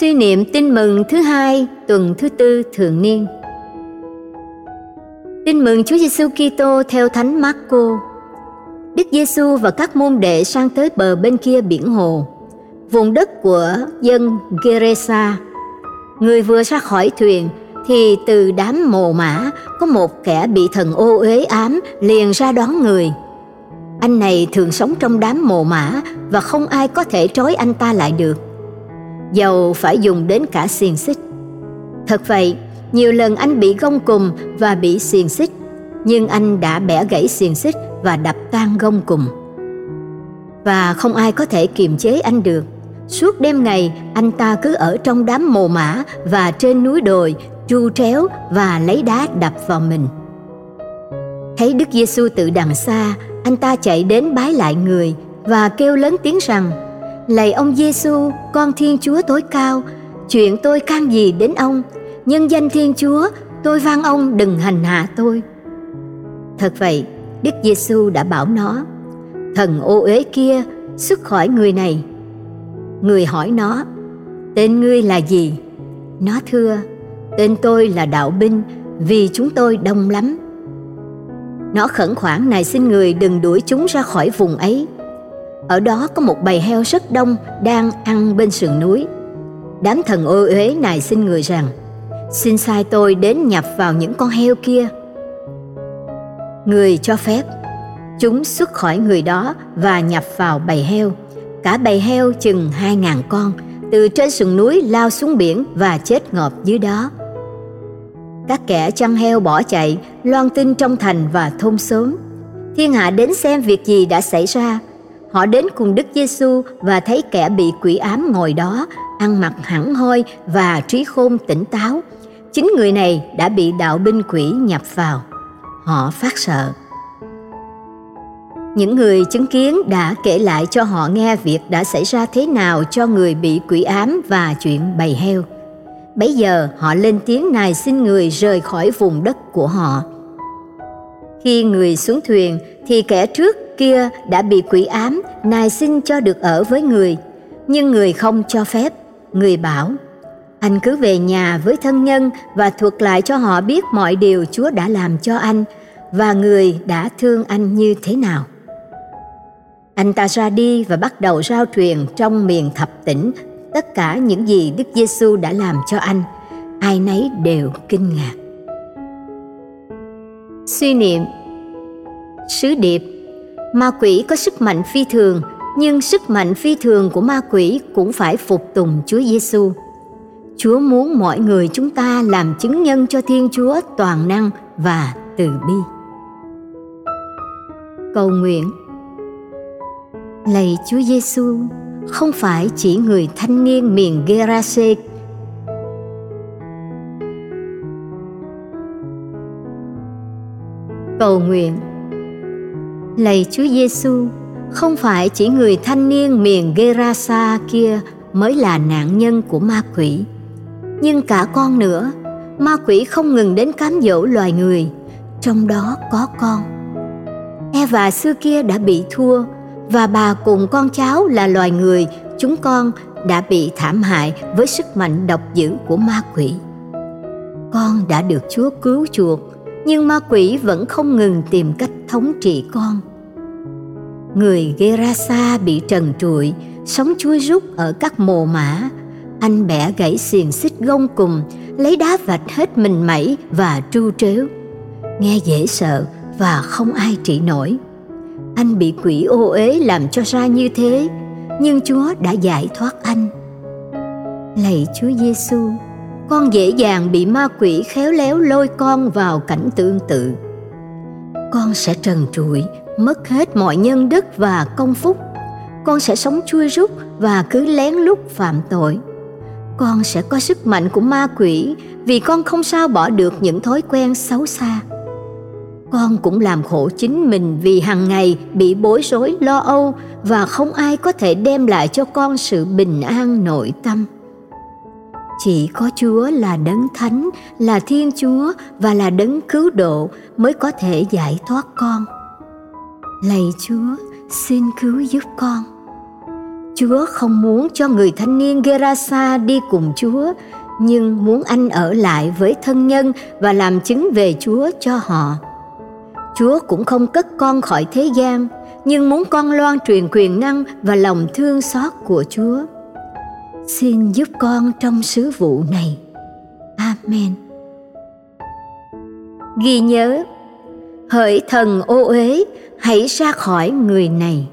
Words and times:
Suy 0.00 0.14
niệm 0.14 0.44
tin 0.52 0.74
mừng 0.74 1.02
thứ 1.08 1.16
hai 1.16 1.66
tuần 1.88 2.14
thứ 2.18 2.28
tư 2.28 2.62
thường 2.72 3.02
niên. 3.02 3.26
Tin 5.46 5.64
mừng 5.64 5.84
Chúa 5.84 5.98
Giêsu 5.98 6.28
Kitô 6.28 6.82
theo 6.88 7.08
Thánh 7.08 7.40
Marco. 7.40 7.98
Đức 8.94 9.06
Giêsu 9.12 9.56
và 9.56 9.70
các 9.70 9.96
môn 9.96 10.20
đệ 10.20 10.44
sang 10.44 10.68
tới 10.68 10.90
bờ 10.96 11.16
bên 11.16 11.36
kia 11.36 11.60
biển 11.60 11.86
hồ, 11.86 12.26
vùng 12.90 13.14
đất 13.14 13.42
của 13.42 13.76
dân 14.00 14.38
Gerasa. 14.64 15.38
Người 16.20 16.42
vừa 16.42 16.62
ra 16.62 16.78
khỏi 16.78 17.10
thuyền 17.18 17.48
thì 17.86 18.16
từ 18.26 18.50
đám 18.50 18.90
mồ 18.90 19.12
mã 19.12 19.50
có 19.80 19.86
một 19.86 20.24
kẻ 20.24 20.46
bị 20.46 20.62
thần 20.72 20.94
ô 20.94 21.18
uế 21.18 21.44
ám 21.44 21.80
liền 22.00 22.30
ra 22.30 22.52
đón 22.52 22.82
người. 22.82 23.12
Anh 24.00 24.18
này 24.18 24.46
thường 24.52 24.72
sống 24.72 24.94
trong 24.94 25.20
đám 25.20 25.48
mồ 25.48 25.64
mã 25.64 26.00
và 26.30 26.40
không 26.40 26.66
ai 26.66 26.88
có 26.88 27.04
thể 27.04 27.28
trói 27.28 27.54
anh 27.54 27.74
ta 27.74 27.92
lại 27.92 28.12
được 28.12 28.51
dầu 29.32 29.72
phải 29.72 29.98
dùng 29.98 30.26
đến 30.26 30.46
cả 30.46 30.66
xiềng 30.66 30.96
xích. 30.96 31.18
Thật 32.06 32.20
vậy, 32.26 32.56
nhiều 32.92 33.12
lần 33.12 33.36
anh 33.36 33.60
bị 33.60 33.74
gông 33.74 34.00
cùm 34.00 34.30
và 34.58 34.74
bị 34.74 34.98
xiềng 34.98 35.28
xích, 35.28 35.50
nhưng 36.04 36.28
anh 36.28 36.60
đã 36.60 36.78
bẻ 36.78 37.04
gãy 37.04 37.28
xiềng 37.28 37.54
xích 37.54 37.76
và 38.02 38.16
đập 38.16 38.36
tan 38.50 38.78
gông 38.78 39.00
cùm. 39.06 39.28
Và 40.64 40.94
không 40.94 41.14
ai 41.14 41.32
có 41.32 41.46
thể 41.46 41.66
kiềm 41.66 41.96
chế 41.96 42.20
anh 42.20 42.42
được. 42.42 42.64
Suốt 43.08 43.40
đêm 43.40 43.64
ngày, 43.64 43.92
anh 44.14 44.32
ta 44.32 44.56
cứ 44.62 44.74
ở 44.74 44.96
trong 44.96 45.26
đám 45.26 45.52
mồ 45.52 45.68
mã 45.68 46.02
và 46.24 46.50
trên 46.50 46.84
núi 46.84 47.00
đồi, 47.00 47.34
chu 47.68 47.90
tréo 47.90 48.26
và 48.50 48.78
lấy 48.78 49.02
đá 49.02 49.26
đập 49.40 49.52
vào 49.66 49.80
mình. 49.80 50.08
Thấy 51.56 51.74
Đức 51.74 51.88
Giêsu 51.92 52.28
tự 52.36 52.50
đằng 52.50 52.74
xa, 52.74 53.14
anh 53.44 53.56
ta 53.56 53.76
chạy 53.76 54.04
đến 54.04 54.34
bái 54.34 54.52
lại 54.52 54.74
người 54.74 55.14
và 55.42 55.68
kêu 55.68 55.96
lớn 55.96 56.16
tiếng 56.22 56.38
rằng: 56.42 56.70
Lạy 57.26 57.52
ông 57.52 57.76
Giêsu, 57.76 58.30
con 58.52 58.72
Thiên 58.72 58.98
Chúa 58.98 59.22
tối 59.26 59.42
cao, 59.42 59.82
chuyện 60.28 60.56
tôi 60.62 60.80
can 60.80 61.12
gì 61.12 61.32
đến 61.32 61.54
ông? 61.54 61.82
Nhân 62.26 62.50
danh 62.50 62.68
Thiên 62.68 62.94
Chúa, 62.94 63.28
tôi 63.62 63.80
van 63.80 64.02
ông 64.02 64.36
đừng 64.36 64.58
hành 64.58 64.84
hạ 64.84 65.08
tôi. 65.16 65.42
Thật 66.58 66.72
vậy, 66.78 67.06
Đức 67.42 67.54
Giêsu 67.62 68.10
đã 68.10 68.24
bảo 68.24 68.46
nó, 68.46 68.84
thần 69.56 69.80
ô 69.80 70.00
uế 70.00 70.22
kia 70.22 70.62
xuất 70.96 71.22
khỏi 71.22 71.48
người 71.48 71.72
này. 71.72 72.04
Người 73.02 73.24
hỏi 73.24 73.50
nó, 73.50 73.84
tên 74.54 74.80
ngươi 74.80 75.02
là 75.02 75.16
gì? 75.16 75.54
Nó 76.20 76.32
thưa, 76.50 76.76
tên 77.38 77.56
tôi 77.62 77.88
là 77.88 78.06
đạo 78.06 78.30
binh 78.30 78.62
vì 78.98 79.28
chúng 79.32 79.50
tôi 79.50 79.76
đông 79.76 80.10
lắm. 80.10 80.38
Nó 81.74 81.86
khẩn 81.86 82.14
khoản 82.14 82.50
này 82.50 82.64
xin 82.64 82.88
người 82.88 83.14
đừng 83.14 83.40
đuổi 83.40 83.60
chúng 83.66 83.86
ra 83.86 84.02
khỏi 84.02 84.30
vùng 84.30 84.56
ấy 84.56 84.86
ở 85.72 85.80
đó 85.80 86.08
có 86.14 86.22
một 86.22 86.42
bầy 86.42 86.60
heo 86.60 86.82
rất 86.82 87.12
đông 87.12 87.36
đang 87.62 87.90
ăn 88.04 88.36
bên 88.36 88.50
sườn 88.50 88.80
núi. 88.80 89.06
Đám 89.82 90.02
thần 90.06 90.26
ô 90.26 90.44
uế 90.44 90.74
này 90.80 91.00
xin 91.00 91.24
người 91.24 91.42
rằng, 91.42 91.66
xin 92.32 92.58
sai 92.58 92.84
tôi 92.84 93.14
đến 93.14 93.48
nhập 93.48 93.64
vào 93.78 93.92
những 93.92 94.14
con 94.14 94.28
heo 94.28 94.54
kia. 94.54 94.88
Người 96.66 96.98
cho 96.98 97.16
phép, 97.16 97.42
chúng 98.20 98.44
xuất 98.44 98.72
khỏi 98.72 98.98
người 98.98 99.22
đó 99.22 99.54
và 99.76 100.00
nhập 100.00 100.24
vào 100.36 100.58
bầy 100.58 100.82
heo. 100.82 101.12
Cả 101.62 101.76
bầy 101.76 102.00
heo 102.00 102.32
chừng 102.32 102.70
hai 102.70 102.96
ngàn 102.96 103.22
con, 103.28 103.52
từ 103.92 104.08
trên 104.08 104.30
sườn 104.30 104.56
núi 104.56 104.82
lao 104.82 105.10
xuống 105.10 105.36
biển 105.36 105.64
và 105.74 105.98
chết 105.98 106.34
ngọp 106.34 106.64
dưới 106.64 106.78
đó. 106.78 107.10
Các 108.48 108.60
kẻ 108.66 108.90
chăn 108.90 109.16
heo 109.16 109.40
bỏ 109.40 109.62
chạy, 109.62 109.98
loan 110.24 110.50
tin 110.50 110.74
trong 110.74 110.96
thành 110.96 111.28
và 111.32 111.52
thôn 111.58 111.78
xóm. 111.78 112.16
Thiên 112.76 112.92
hạ 112.92 113.10
đến 113.10 113.34
xem 113.34 113.60
việc 113.60 113.84
gì 113.84 114.06
đã 114.06 114.20
xảy 114.20 114.46
ra 114.46 114.78
Họ 115.32 115.46
đến 115.46 115.66
cùng 115.74 115.94
Đức 115.94 116.06
Giêsu 116.14 116.62
và 116.80 117.00
thấy 117.00 117.22
kẻ 117.30 117.48
bị 117.48 117.72
quỷ 117.82 117.96
ám 117.96 118.32
ngồi 118.32 118.52
đó, 118.52 118.86
ăn 119.18 119.40
mặc 119.40 119.52
hẳn 119.62 119.94
hoi 119.94 120.24
và 120.46 120.80
trí 120.80 121.04
khôn 121.04 121.38
tỉnh 121.46 121.64
táo. 121.64 122.00
Chính 122.52 122.70
người 122.76 122.92
này 122.92 123.24
đã 123.38 123.48
bị 123.48 123.72
đạo 123.78 123.98
binh 123.98 124.22
quỷ 124.22 124.44
nhập 124.44 124.82
vào. 124.94 125.22
Họ 125.84 126.10
phát 126.10 126.38
sợ. 126.38 126.72
Những 128.76 128.96
người 128.96 129.24
chứng 129.30 129.46
kiến 129.46 129.88
đã 129.88 130.14
kể 130.24 130.38
lại 130.38 130.66
cho 130.70 130.82
họ 130.82 131.08
nghe 131.08 131.36
việc 131.36 131.58
đã 131.68 131.84
xảy 131.84 132.04
ra 132.04 132.26
thế 132.26 132.46
nào 132.46 132.84
cho 132.90 133.06
người 133.06 133.34
bị 133.34 133.60
quỷ 133.68 133.82
ám 133.82 134.22
và 134.28 134.54
chuyện 134.60 134.98
bầy 134.98 135.14
heo. 135.14 135.42
Bấy 136.14 136.32
giờ 136.32 136.68
họ 136.78 136.94
lên 136.94 137.18
tiếng 137.26 137.52
nài 137.52 137.74
xin 137.74 138.04
người 138.04 138.28
rời 138.28 138.60
khỏi 138.60 138.90
vùng 138.90 139.24
đất 139.24 139.36
của 139.52 139.66
họ. 139.66 140.02
Khi 141.44 141.64
người 141.64 141.96
xuống 141.96 142.20
thuyền 142.26 142.58
thì 142.86 143.02
kẻ 143.02 143.26
trước 143.26 143.56
kia 143.82 144.08
đã 144.28 144.42
bị 144.42 144.62
quỷ 144.70 144.84
ám, 144.84 145.22
nài 145.44 145.70
xin 145.70 146.00
cho 146.00 146.20
được 146.20 146.40
ở 146.40 146.64
với 146.64 146.82
người. 146.82 147.16
Nhưng 147.66 147.90
người 147.90 148.12
không 148.12 148.42
cho 148.48 148.64
phép, 148.64 148.92
người 149.32 149.56
bảo, 149.56 149.90
anh 150.60 150.80
cứ 150.82 150.96
về 150.96 151.18
nhà 151.18 151.60
với 151.64 151.76
thân 151.76 152.04
nhân 152.04 152.30
và 152.54 152.70
thuật 152.70 153.02
lại 153.02 153.22
cho 153.22 153.36
họ 153.36 153.60
biết 153.60 153.84
mọi 153.92 154.16
điều 154.16 154.44
chúa 154.44 154.70
đã 154.70 154.88
làm 154.88 155.18
cho 155.18 155.36
anh 155.36 155.64
và 156.12 156.32
người 156.32 156.80
đã 156.84 157.08
thương 157.18 157.44
anh 157.44 157.74
như 157.74 157.94
thế 158.02 158.16
nào. 158.16 158.44
Anh 159.94 160.12
ta 160.12 160.28
ra 160.28 160.50
đi 160.50 160.84
và 160.84 160.96
bắt 160.96 161.20
đầu 161.20 161.42
rao 161.42 161.64
truyền 161.76 161.98
trong 162.16 162.46
miền 162.46 162.70
thập 162.74 163.04
tỉnh 163.04 163.32
tất 163.74 163.94
cả 163.94 164.16
những 164.16 164.48
gì 164.48 164.72
đức 164.76 164.86
giêsu 164.94 165.36
đã 165.36 165.52
làm 165.52 165.76
cho 165.90 165.98
anh. 165.98 166.22
Ai 166.80 167.00
nấy 167.00 167.30
đều 167.44 167.70
kinh 167.88 168.14
ngạc. 168.14 168.34
Suy 170.66 170.94
niệm 170.94 171.22
sứ 172.48 172.74
điệp 172.74 173.21
Ma 173.72 173.90
quỷ 174.00 174.24
có 174.28 174.36
sức 174.36 174.62
mạnh 174.62 174.82
phi 174.92 175.04
thường, 175.04 175.42
nhưng 175.78 176.00
sức 176.00 176.30
mạnh 176.30 176.54
phi 176.54 176.76
thường 176.80 177.10
của 177.10 177.20
ma 177.20 177.40
quỷ 177.50 177.80
cũng 177.94 178.12
phải 178.12 178.36
phục 178.36 178.62
tùng 178.74 179.02
Chúa 179.06 179.20
Giêsu. 179.20 179.72
Chúa 180.56 180.78
muốn 180.78 181.18
mọi 181.18 181.38
người 181.38 181.68
chúng 181.68 181.90
ta 181.90 182.22
làm 182.26 182.54
chứng 182.58 182.82
nhân 182.82 183.06
cho 183.06 183.20
Thiên 183.20 183.48
Chúa 183.52 183.80
toàn 183.96 184.28
năng 184.28 184.50
và 184.76 185.14
từ 185.36 185.48
bi. 185.66 185.74
Cầu 188.14 188.28
nguyện 188.28 188.70
Lạy 190.46 190.76
Chúa 190.90 191.00
Giêsu, 191.02 191.58
không 192.08 192.32
phải 192.32 192.70
chỉ 192.76 192.96
người 192.96 193.28
thanh 193.36 193.64
niên 193.64 193.94
miền 193.94 194.22
Gerase 194.26 194.94
cầu 201.22 201.40
nguyện 201.40 201.78
Lạy 203.16 203.46
Chúa 203.50 203.66
Giêsu, 203.66 204.26
không 204.70 204.96
phải 204.96 205.28
chỉ 205.28 205.48
người 205.48 205.76
thanh 205.76 206.08
niên 206.08 206.42
miền 206.42 206.74
Gerasa 206.76 207.58
kia 207.70 208.00
mới 208.32 208.54
là 208.54 208.78
nạn 208.78 209.18
nhân 209.18 209.42
của 209.42 209.58
ma 209.58 209.82
quỷ, 209.96 210.24
nhưng 211.00 211.22
cả 211.22 211.46
con 211.52 211.78
nữa. 211.78 212.12
Ma 212.58 212.76
quỷ 212.86 213.04
không 213.04 213.34
ngừng 213.34 213.54
đến 213.54 213.72
cám 213.72 214.00
dỗ 214.02 214.24
loài 214.24 214.52
người, 214.52 214.90
trong 215.40 215.66
đó 215.66 215.96
có 216.12 216.26
con. 216.40 216.62
Eva 217.72 218.10
xưa 218.10 218.34
kia 218.34 218.62
đã 218.62 218.78
bị 218.78 219.04
thua 219.10 219.44
và 219.88 220.06
bà 220.06 220.34
cùng 220.34 220.66
con 220.70 220.88
cháu 220.90 221.26
là 221.26 221.46
loài 221.46 221.70
người, 221.70 222.06
chúng 222.38 222.56
con 222.56 222.92
đã 223.26 223.42
bị 223.48 223.70
thảm 223.76 224.02
hại 224.02 224.34
với 224.56 224.66
sức 224.66 224.96
mạnh 224.96 225.26
độc 225.26 225.40
dữ 225.54 225.72
của 225.86 225.96
ma 225.96 226.22
quỷ. 226.34 226.54
Con 227.72 228.08
đã 228.08 228.22
được 228.22 228.42
Chúa 228.50 228.70
cứu 228.82 229.06
chuộc 229.12 229.51
nhưng 229.86 230.08
ma 230.08 230.18
quỷ 230.28 230.58
vẫn 230.62 230.86
không 230.86 231.16
ngừng 231.16 231.42
tìm 231.50 231.72
cách 231.78 231.90
thống 232.08 232.32
trị 232.40 232.64
con. 232.72 233.00
Người 234.34 234.74
Gerasa 234.78 235.58
bị 235.58 235.80
trần 235.88 236.12
trụi, 236.18 236.52
sống 236.84 237.12
chui 237.18 237.38
rút 237.38 237.62
ở 237.76 237.92
các 237.92 238.20
mồ 238.20 238.44
mã. 238.44 238.90
Anh 239.40 239.66
bẻ 239.66 239.92
gãy 239.96 240.18
xiềng 240.18 240.52
xích 240.52 240.72
gông 240.78 241.08
cùng, 241.14 241.42
lấy 241.76 241.96
đá 241.96 242.16
vạch 242.26 242.50
hết 242.50 242.78
mình 242.78 243.06
mẩy 243.06 243.36
và 243.50 243.82
tru 243.90 244.10
trếu. 244.10 244.46
Nghe 245.20 245.38
dễ 245.44 245.66
sợ 245.66 246.06
và 246.38 246.60
không 246.62 246.92
ai 246.92 247.16
trị 247.22 247.40
nổi. 247.40 247.76
Anh 248.56 248.78
bị 248.78 248.94
quỷ 249.04 249.24
ô 249.24 249.48
uế 249.50 249.78
làm 249.78 250.08
cho 250.08 250.22
ra 250.24 250.46
như 250.46 250.68
thế, 250.68 251.08
nhưng 251.60 251.80
Chúa 251.80 252.14
đã 252.20 252.30
giải 252.30 252.68
thoát 252.74 253.02
anh. 253.02 253.28
Lạy 254.62 254.86
Chúa 255.00 255.10
Giêsu, 255.18 255.70
con 256.28 256.52
dễ 256.52 256.68
dàng 256.68 257.12
bị 257.12 257.26
ma 257.26 257.48
quỷ 257.58 257.82
khéo 257.88 258.12
léo 258.12 258.38
lôi 258.38 258.68
con 258.68 259.10
vào 259.10 259.40
cảnh 259.40 259.70
tương 259.76 259.98
tự. 260.08 260.32
Con 261.52 261.74
sẽ 261.74 261.94
trần 261.94 262.26
trụi, 262.32 262.64
mất 262.98 263.28
hết 263.28 263.56
mọi 263.56 263.76
nhân 263.76 264.08
đức 264.08 264.24
và 264.36 264.66
công 264.76 264.94
phúc. 264.94 265.16
Con 265.84 266.00
sẽ 266.00 266.16
sống 266.16 266.40
chui 266.46 266.68
rút 266.68 266.90
và 267.18 267.44
cứ 267.50 267.66
lén 267.66 267.94
lút 267.94 268.18
phạm 268.30 268.60
tội. 268.70 268.98
Con 269.76 270.04
sẽ 270.04 270.22
có 270.22 270.40
sức 270.40 270.66
mạnh 270.66 270.88
của 270.88 271.00
ma 271.00 271.26
quỷ 271.36 271.76
vì 272.04 272.20
con 272.20 272.44
không 272.44 272.62
sao 272.62 272.88
bỏ 272.88 273.08
được 273.08 273.34
những 273.40 273.60
thói 273.60 273.82
quen 273.82 274.14
xấu 274.14 274.46
xa. 274.46 274.80
Con 275.90 276.18
cũng 276.22 276.40
làm 276.40 276.62
khổ 276.62 276.88
chính 276.96 277.30
mình 277.30 277.58
vì 277.62 277.80
hàng 277.80 278.08
ngày 278.08 278.38
bị 278.54 278.74
bối 278.74 279.00
rối 279.02 279.36
lo 279.40 279.58
âu 279.58 279.94
và 280.22 280.46
không 280.46 280.72
ai 280.72 280.96
có 280.96 281.12
thể 281.12 281.34
đem 281.34 281.66
lại 281.66 281.88
cho 281.88 282.04
con 282.04 282.36
sự 282.36 282.64
bình 282.64 283.02
an 283.02 283.44
nội 283.44 283.72
tâm 283.82 284.06
chỉ 285.44 285.66
có 285.72 285.90
Chúa 285.96 286.30
là 286.30 286.56
đấng 286.56 286.86
thánh, 286.94 287.30
là 287.58 287.80
Thiên 287.80 288.10
Chúa 288.16 288.52
và 288.78 288.94
là 288.94 289.10
đấng 289.10 289.40
cứu 289.40 289.70
độ 289.70 290.10
mới 290.36 290.52
có 290.52 290.70
thể 290.70 291.04
giải 291.10 291.38
thoát 291.46 291.66
con. 291.74 292.04
Lạy 293.24 293.42
Chúa, 293.66 293.96
xin 294.30 294.64
cứu 294.80 295.00
giúp 295.00 295.22
con. 295.36 295.64
Chúa 296.74 297.06
không 297.06 297.42
muốn 297.42 297.68
cho 297.74 297.88
người 297.88 298.12
thanh 298.16 298.38
niên 298.38 298.62
Gerasa 298.62 299.38
đi 299.38 299.60
cùng 299.70 299.92
Chúa, 299.96 300.32
nhưng 300.80 301.24
muốn 301.24 301.42
anh 301.42 301.68
ở 301.68 301.92
lại 301.92 302.34
với 302.38 302.54
thân 302.62 302.86
nhân 302.86 303.12
và 303.40 303.52
làm 303.52 303.80
chứng 303.80 304.10
về 304.14 304.34
Chúa 304.40 304.70
cho 304.80 305.00
họ. 305.02 305.34
Chúa 306.36 306.58
cũng 306.68 306.84
không 306.84 307.06
cất 307.06 307.26
con 307.38 307.60
khỏi 307.60 307.86
thế 307.92 308.10
gian, 308.14 308.48
nhưng 308.84 309.10
muốn 309.10 309.24
con 309.24 309.50
loan 309.50 309.78
truyền 309.86 310.08
quyền 310.12 310.40
năng 310.40 310.64
và 310.82 310.94
lòng 310.94 311.26
thương 311.34 311.60
xót 311.60 311.92
của 312.04 312.24
Chúa. 312.30 312.58
Xin 313.66 314.12
giúp 314.12 314.28
con 314.38 314.72
trong 314.80 315.02
sứ 315.02 315.30
vụ 315.38 315.64
này. 315.70 315.98
Amen. 316.76 317.34
Ghi 319.64 319.80
nhớ, 319.80 320.24
hỡi 321.10 321.40
thần 321.48 321.82
ô 321.86 322.04
uế, 322.04 322.44
hãy 322.78 323.06
ra 323.06 323.32
khỏi 323.32 323.70
người 323.70 324.08
này. 324.08 324.46